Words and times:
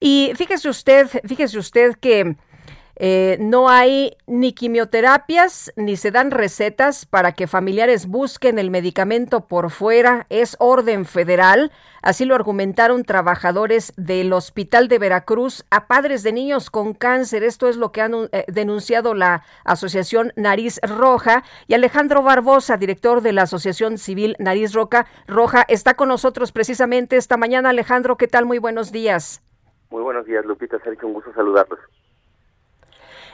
Y 0.00 0.32
fíjese 0.36 0.68
usted, 0.68 1.08
fíjese 1.26 1.58
usted 1.58 1.94
que 1.96 2.36
eh, 3.00 3.36
no 3.40 3.68
hay 3.68 4.16
ni 4.26 4.52
quimioterapias 4.52 5.72
ni 5.76 5.96
se 5.96 6.10
dan 6.10 6.32
recetas 6.32 7.06
para 7.06 7.30
que 7.30 7.46
familiares 7.46 8.06
busquen 8.06 8.58
el 8.58 8.72
medicamento 8.72 9.46
por 9.46 9.70
fuera. 9.70 10.26
Es 10.30 10.56
orden 10.58 11.04
federal. 11.04 11.70
Así 12.02 12.24
lo 12.24 12.34
argumentaron 12.34 13.04
trabajadores 13.04 13.92
del 13.96 14.32
Hospital 14.32 14.88
de 14.88 14.98
Veracruz 14.98 15.64
a 15.70 15.86
padres 15.86 16.24
de 16.24 16.32
niños 16.32 16.70
con 16.70 16.92
cáncer. 16.92 17.44
Esto 17.44 17.68
es 17.68 17.76
lo 17.76 17.92
que 17.92 18.02
ha 18.02 18.10
eh, 18.32 18.44
denunciado 18.48 19.14
la 19.14 19.44
Asociación 19.64 20.32
Nariz 20.34 20.80
Roja. 20.82 21.44
Y 21.68 21.74
Alejandro 21.74 22.22
Barbosa, 22.22 22.76
director 22.76 23.20
de 23.20 23.32
la 23.32 23.42
Asociación 23.42 23.98
Civil 23.98 24.34
Nariz 24.40 24.72
Roca, 24.72 25.06
Roja, 25.28 25.64
está 25.68 25.94
con 25.94 26.08
nosotros 26.08 26.50
precisamente 26.50 27.16
esta 27.16 27.36
mañana. 27.36 27.70
Alejandro, 27.70 28.16
¿qué 28.16 28.26
tal? 28.26 28.44
Muy 28.44 28.58
buenos 28.58 28.90
días. 28.90 29.42
Muy 29.90 30.02
buenos 30.02 30.26
días, 30.26 30.44
Lupita. 30.44 30.78
Sergio, 30.80 31.08
un 31.08 31.14
gusto 31.14 31.32
saludarlos. 31.32 31.80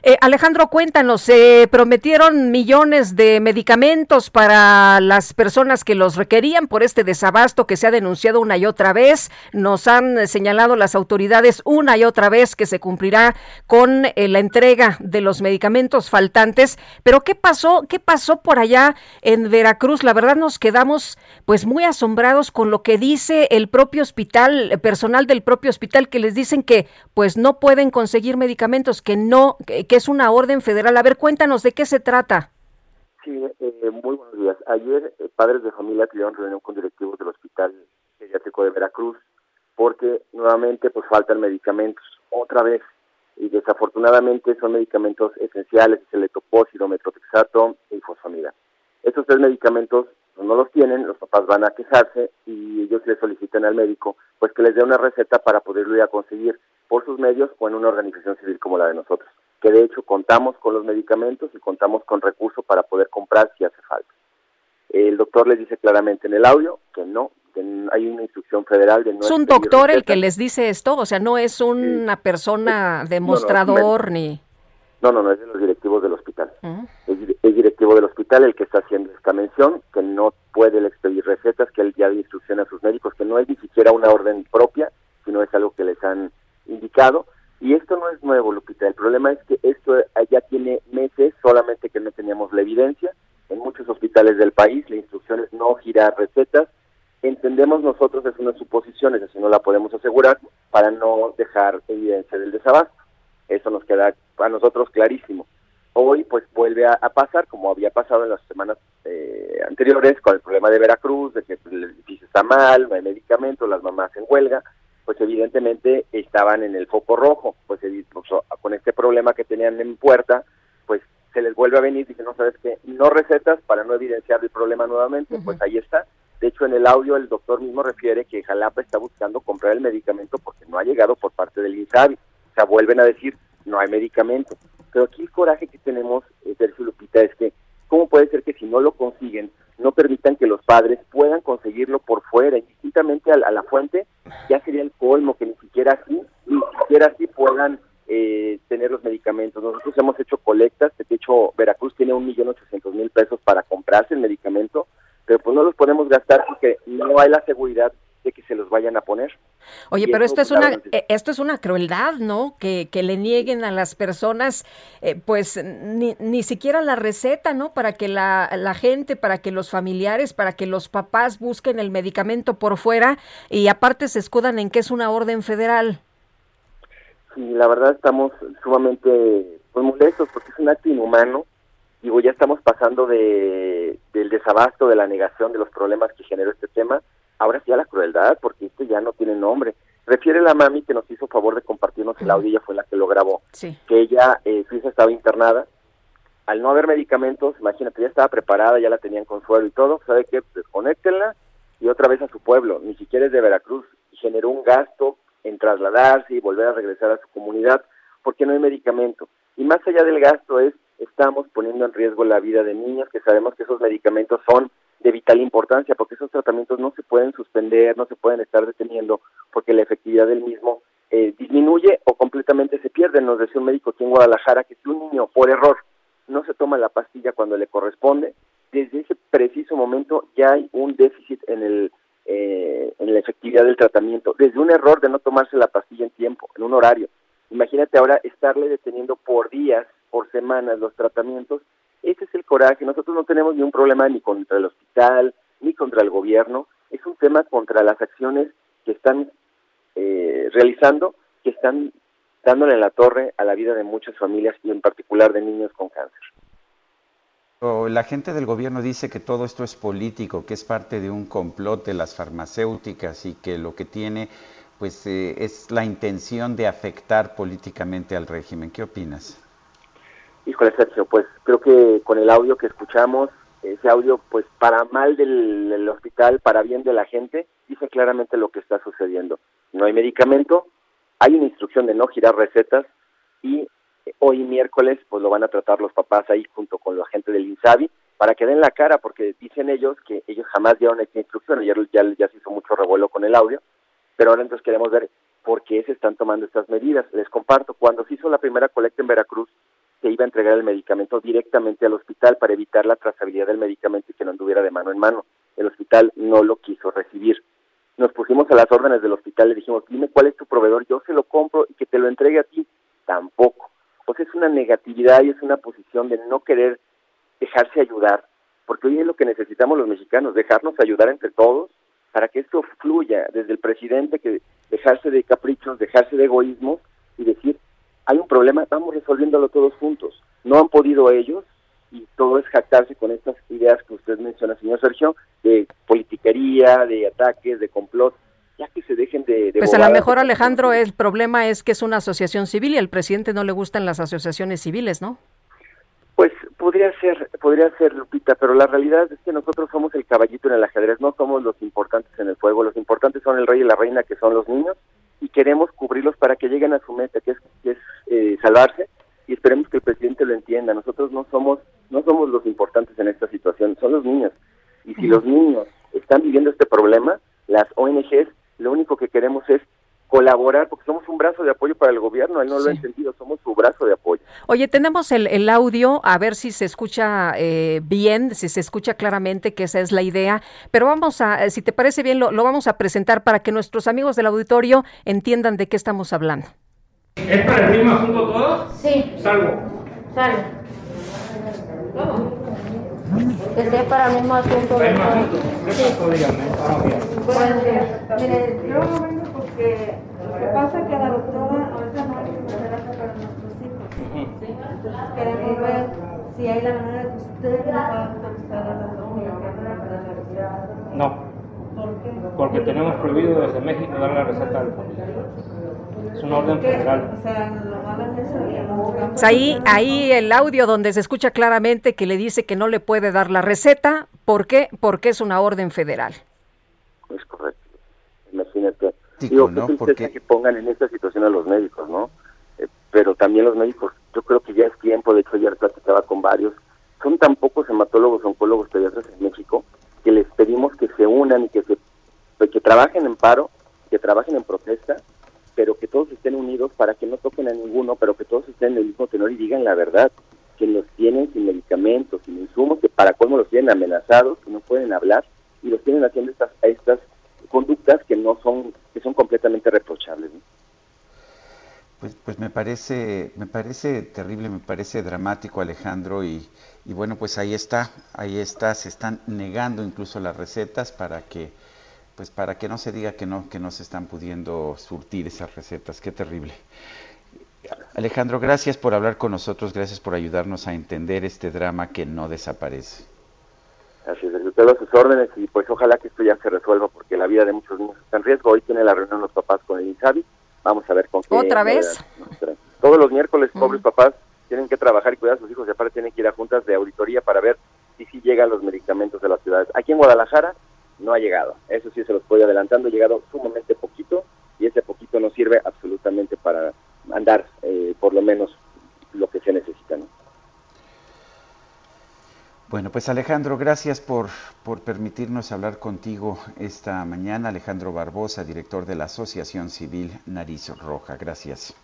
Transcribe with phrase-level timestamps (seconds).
[0.06, 6.82] Eh, Alejandro, cuéntanos, se prometieron millones de medicamentos para las personas que los requerían por
[6.82, 9.30] este desabasto que se ha denunciado una y otra vez.
[9.54, 13.34] Nos han señalado las autoridades una y otra vez que se cumplirá
[13.66, 16.78] con eh, la entrega de los medicamentos faltantes.
[17.02, 17.86] Pero ¿qué pasó?
[17.88, 20.02] ¿Qué pasó por allá en Veracruz?
[20.02, 25.26] La verdad nos quedamos pues muy asombrados con lo que dice el propio hospital, personal
[25.26, 29.93] del propio hospital que les dicen que pues no pueden conseguir medicamentos, que no que,
[29.94, 30.96] es una orden federal.
[30.96, 32.50] A ver, cuéntanos de qué se trata.
[33.24, 34.56] Sí, eh, muy buenos días.
[34.66, 37.74] Ayer eh, padres de familia tuvieron reunión con directivos del Hospital
[38.18, 39.16] Pediátrico de Veracruz
[39.76, 42.82] porque nuevamente pues faltan medicamentos otra vez
[43.36, 48.54] y desafortunadamente son medicamentos esenciales, es el etopósito, metrotexato y fosfamida.
[49.02, 53.16] Estos tres medicamentos pues, no los tienen, los papás van a quejarse y ellos le
[53.16, 57.04] solicitan al médico pues que les dé una receta para poderlo ir a conseguir por
[57.04, 59.28] sus medios o en una organización civil como la de nosotros
[59.60, 63.64] que de hecho contamos con los medicamentos y contamos con recursos para poder comprar si
[63.64, 64.12] hace falta.
[64.90, 67.60] El doctor les dice claramente en el audio que no, que
[67.92, 69.20] hay una instrucción federal de no.
[69.20, 70.96] ¿Es un doctor el que les dice esto?
[70.96, 74.40] O sea, no es una persona demostrador ni.
[75.00, 76.50] No, no, no, es de los directivos del hospital.
[77.06, 81.24] es, es, directivo del hospital el que está haciendo esta mención, que no puede expedir
[81.24, 84.08] recetas, que él ya da instrucción a sus médicos, que no es ni siquiera una
[84.08, 84.90] orden propia,
[85.24, 86.30] sino es algo que les han
[86.66, 87.26] indicado
[87.60, 88.86] y esto no es nuevo, Lupita.
[88.86, 89.96] El problema es que esto
[90.30, 93.12] ya tiene meses, solamente que no teníamos la evidencia.
[93.48, 96.68] En muchos hospitales del país la instrucción es no girar recetas.
[97.22, 100.38] Entendemos nosotros es una suposición, así no la podemos asegurar,
[100.70, 102.94] para no dejar evidencia del desabasto.
[103.48, 105.46] Eso nos queda a nosotros clarísimo.
[105.94, 110.40] Hoy pues vuelve a, pasar, como había pasado en las semanas eh, anteriores, con el
[110.40, 114.24] problema de Veracruz, de que el edificio está mal, no hay medicamentos, las mamás en
[114.28, 114.62] huelga
[115.14, 117.80] pues evidentemente estaban en el foco rojo, pues,
[118.12, 118.26] pues
[118.60, 120.44] con este problema que tenían en puerta,
[120.86, 121.00] pues
[121.32, 124.50] se les vuelve a venir, dicen, no sabes qué, no recetas para no evidenciar el
[124.50, 126.06] problema nuevamente, pues ahí está.
[126.40, 129.80] De hecho, en el audio el doctor mismo refiere que Jalapa está buscando comprar el
[129.80, 132.14] medicamento porque no ha llegado por parte del INSABI.
[132.14, 134.56] O sea, vuelven a decir, no hay medicamento.
[134.92, 137.52] Pero aquí el coraje que tenemos, eh, Sergio Lupita, es que,
[137.88, 141.98] ¿cómo puede ser que si no lo consiguen, no permitan que los padres puedan conseguirlo
[141.98, 144.06] por fuera, indistintamente a, la fuente,
[144.48, 149.02] ya sería el colmo que ni siquiera así, ni siquiera así puedan eh, tener los
[149.02, 149.62] medicamentos.
[149.62, 154.14] Nosotros hemos hecho colectas, de hecho Veracruz tiene un millón ochocientos mil pesos para comprarse
[154.14, 154.86] el medicamento,
[155.24, 157.92] pero pues no los podemos gastar porque no hay la seguridad
[158.22, 159.32] de que se los vayan a poner.
[159.90, 162.56] Oye, pero esto es una eh, esto es una crueldad, ¿no?
[162.58, 164.64] Que, que le nieguen a las personas,
[165.02, 167.74] eh, pues ni, ni siquiera la receta, ¿no?
[167.74, 171.90] Para que la, la gente, para que los familiares, para que los papás busquen el
[171.90, 173.18] medicamento por fuera
[173.50, 176.00] y aparte se escudan en que es una orden federal.
[177.34, 178.32] Sí, la verdad estamos
[178.62, 181.46] sumamente pues, molestos porque es un acto inhumano.
[182.02, 186.50] Digo, ya estamos pasando de, del desabasto, de la negación de los problemas que generó
[186.50, 187.00] este tema
[187.38, 189.74] ahora sí a la crueldad, porque este ya no tiene nombre.
[190.06, 192.96] Refiere la mami que nos hizo favor de compartirnos el audio, ella fue la que
[192.96, 193.42] lo grabó,
[193.86, 195.66] que ella, eh, su hija estaba internada,
[196.46, 200.00] al no haber medicamentos, imagínate, ya estaba preparada, ya la tenían con suelo y todo,
[200.06, 200.42] ¿sabe qué?
[200.54, 201.34] Desconéctenla
[201.80, 205.58] y otra vez a su pueblo, ni siquiera es de Veracruz, generó un gasto en
[205.58, 207.84] trasladarse y volver a regresar a su comunidad,
[208.22, 209.28] porque no hay medicamento.
[209.56, 213.20] Y más allá del gasto es, estamos poniendo en riesgo la vida de niños, que
[213.20, 214.70] sabemos que esos medicamentos son
[215.04, 219.20] de vital importancia, porque esos tratamientos no se pueden suspender, no se pueden estar deteniendo,
[219.52, 223.20] porque la efectividad del mismo eh, disminuye o completamente se pierde.
[223.20, 225.76] Nos decía un médico aquí en Guadalajara que si un niño, por error,
[226.26, 228.34] no se toma la pastilla cuando le corresponde,
[228.72, 231.92] desde ese preciso momento ya hay un déficit en el
[232.26, 236.10] eh, en la efectividad del tratamiento, desde un error de no tomarse la pastilla en
[236.10, 237.08] tiempo, en un horario.
[237.50, 241.60] imagínate ahora estarle deteniendo por días, por semanas los tratamientos.
[242.04, 242.84] Ese es el coraje.
[242.84, 246.68] Nosotros no tenemos ni un problema ni contra el hospital, ni contra el gobierno.
[246.90, 248.48] Es un tema contra las acciones
[248.84, 249.30] que están
[249.94, 251.92] eh, realizando, que están
[252.44, 255.88] dándole la torre a la vida de muchas familias y en particular de niños con
[255.88, 256.20] cáncer.
[257.88, 261.24] La gente del gobierno dice que todo esto es político, que es parte de un
[261.24, 264.28] complot de las farmacéuticas y que lo que tiene
[264.78, 268.70] pues eh, es la intención de afectar políticamente al régimen.
[268.70, 269.40] ¿Qué opinas?
[270.46, 273.30] Híjole, Sergio, pues creo que con el audio que escuchamos,
[273.62, 278.50] ese audio, pues para mal del, hospital, para bien de la gente, dice claramente lo
[278.50, 279.38] que está sucediendo.
[279.72, 280.66] No hay medicamento,
[281.18, 282.84] hay una instrucción de no girar recetas
[283.42, 283.66] y
[284.18, 287.46] hoy miércoles pues lo van a tratar los papás ahí junto con la gente del
[287.46, 291.60] INSABI para que den la cara porque dicen ellos que ellos jamás dieron esta instrucción,
[291.60, 293.60] ayer ya, ya se hizo mucho revuelo con el audio,
[294.16, 295.08] pero ahora entonces queremos ver
[295.42, 297.06] por qué se están tomando estas medidas.
[297.12, 299.48] Les comparto, cuando se hizo la primera colecta en Veracruz,
[300.04, 304.10] se iba a entregar el medicamento directamente al hospital para evitar la trazabilidad del medicamento
[304.10, 305.24] y que no anduviera de mano en mano.
[305.56, 307.42] El hospital no lo quiso recibir.
[307.96, 311.02] Nos pusimos a las órdenes del hospital, le dijimos, dime cuál es tu proveedor, yo
[311.06, 312.66] se lo compro y que te lo entregue a ti.
[313.06, 313.70] Tampoco.
[314.04, 316.78] Pues es una negatividad y es una posición de no querer
[317.40, 318.26] dejarse ayudar,
[318.66, 321.70] porque hoy es lo que necesitamos los mexicanos, dejarnos ayudar entre todos
[322.12, 326.80] para que esto fluya desde el presidente, que dejarse de caprichos, dejarse de egoísmo
[327.16, 327.56] y decir,
[328.06, 330.22] hay un problema, vamos resolviéndolo todos juntos.
[330.44, 331.44] No han podido ellos
[331.90, 337.06] y todo es jactarse con estas ideas que usted menciona, señor Sergio, de politiquería, de
[337.06, 338.14] ataques, de complot
[338.58, 339.52] ya que se dejen de...
[339.58, 342.88] pues a lo mejor Alejandro, el problema es que es una asociación civil y al
[342.88, 345.18] presidente no le gustan las asociaciones civiles, ¿no?
[346.14, 350.48] Pues podría ser, podría ser, Lupita, pero la realidad es que nosotros somos el caballito
[350.48, 353.62] en el ajedrez, no somos los importantes en el juego, los importantes son el rey
[353.62, 354.76] y la reina, que son los niños,
[355.24, 357.78] y queremos cubrirlos para que lleguen a su meta, que es, es
[358.08, 358.90] eh, salvarse,
[359.26, 360.74] y esperemos que el presidente lo entienda.
[360.74, 364.32] Nosotros no somos, no somos los importantes en esta situación, son los niños.
[364.84, 368.28] Y si los niños están viviendo este problema, las ONGs
[368.58, 369.62] lo único que queremos es
[370.08, 373.14] colaborar, porque somos un brazo de apoyo para el gobierno, él no lo ha entendido,
[373.18, 374.22] somos su brazo de apoyo.
[374.46, 378.94] Oye, tenemos el, el audio, a ver si se escucha eh, bien, si se escucha
[378.94, 382.44] claramente, que esa es la idea, pero vamos a, si te parece bien, lo, lo
[382.44, 386.46] vamos a presentar para que nuestros amigos del auditorio entiendan de qué estamos hablando.
[387.16, 388.72] ¿Es para el mismo asunto todos?
[388.80, 389.14] Sí.
[389.18, 389.50] Salvo.
[390.14, 390.38] Salvo.
[393.54, 394.74] Que sea para el mismo asunto.
[394.74, 395.38] ¿Para el mismo asunto?
[395.64, 396.44] ¿Qué pasó, dígame?
[397.24, 397.86] Buenos días.
[398.20, 398.80] Mire, Yo
[399.54, 403.86] porque lo que pasa es que la doctora ahorita no hay quimioterapia para nuestros hijos.
[404.40, 404.46] ¿sí?
[404.50, 405.86] Entonces queremos ver
[406.36, 410.14] si hay la manera de que usted nos pueda autorizar a la doctora para la
[410.14, 410.68] receta.
[410.94, 411.18] No,
[411.76, 412.10] ¿Por qué?
[412.36, 415.08] porque tenemos prohibido desde México dar la receta al familiar.
[416.12, 417.10] Es una orden federal.
[417.18, 419.10] O sea, lo malo es eso y lo buscamos.
[419.10, 422.80] Pues ahí, ahí el audio donde se escucha claramente que le dice que no le
[422.80, 424.68] puede dar la receta, ¿por qué?
[424.80, 426.14] Porque es una orden federal.
[427.14, 427.60] Es correcto.
[428.32, 428.94] Imagínate.
[429.20, 429.66] Digo, ¿no?
[429.66, 432.10] qué Porque- que pongan en esta situación a los médicos, ¿no?
[432.58, 436.02] Eh, pero también los médicos, yo creo que ya es tiempo, de hecho ayer platicaba
[436.02, 436.52] con varios,
[437.02, 439.64] son tan pocos hematólogos, oncólogos, pediatras en México,
[440.02, 441.76] que les pedimos que se unan y que se
[442.50, 443.50] que trabajen en paro,
[443.90, 444.96] que trabajen en protesta,
[445.54, 448.72] pero que todos estén unidos para que no toquen a ninguno, pero que todos estén
[448.72, 450.12] en el mismo tenor y digan la verdad,
[450.58, 454.60] que los tienen sin medicamentos, sin insumos, que para cómo los tienen amenazados, que no
[454.60, 455.24] pueden hablar
[455.62, 456.98] y los tienen haciendo estas estas
[457.48, 460.32] conductas que no son que son completamente reprochables.
[460.34, 460.40] ¿no?
[462.00, 466.48] Pues, pues me parece, me parece terrible, me parece dramático, Alejandro, y,
[466.84, 471.52] y bueno, pues ahí está, ahí está, se están negando incluso las recetas para que,
[472.14, 475.54] pues para que no se diga que no, que no se están pudiendo surtir esas
[475.54, 476.54] recetas, qué terrible.
[477.94, 482.28] Alejandro, gracias por hablar con nosotros, gracias por ayudarnos a entender este drama que no
[482.28, 483.04] desaparece.
[484.06, 487.16] Así es, usted a sus órdenes y pues ojalá que esto ya se resuelva porque
[487.16, 488.50] la vida de muchos niños está en riesgo.
[488.50, 490.24] Hoy tiene la reunión los papás con el INSABI,
[490.62, 491.34] vamos a ver con qué...
[491.34, 491.98] ¿Otra vez?
[492.18, 492.43] nos.
[492.84, 494.12] Todos los miércoles, pobres papás,
[494.46, 496.66] tienen que trabajar y cuidar a sus hijos y aparte tienen que ir a juntas
[496.66, 497.56] de auditoría para ver
[497.96, 499.68] si sí llegan los medicamentos de las ciudades.
[499.72, 500.54] Aquí en Guadalajara
[500.98, 504.24] no ha llegado, eso sí se los estoy adelantando, ha llegado sumamente poquito
[504.58, 506.74] y ese poquito no sirve absolutamente para
[507.10, 508.54] andar eh, por lo menos
[509.14, 509.96] lo que se necesita.
[509.96, 510.04] ¿no?
[512.68, 514.26] Bueno, pues Alejandro, gracias por,
[514.62, 517.48] por permitirnos hablar contigo esta mañana.
[517.48, 521.16] Alejandro Barbosa, director de la Asociación Civil Nariz Roja.
[521.16, 521.72] Gracias.
[521.72, 521.83] Gracias.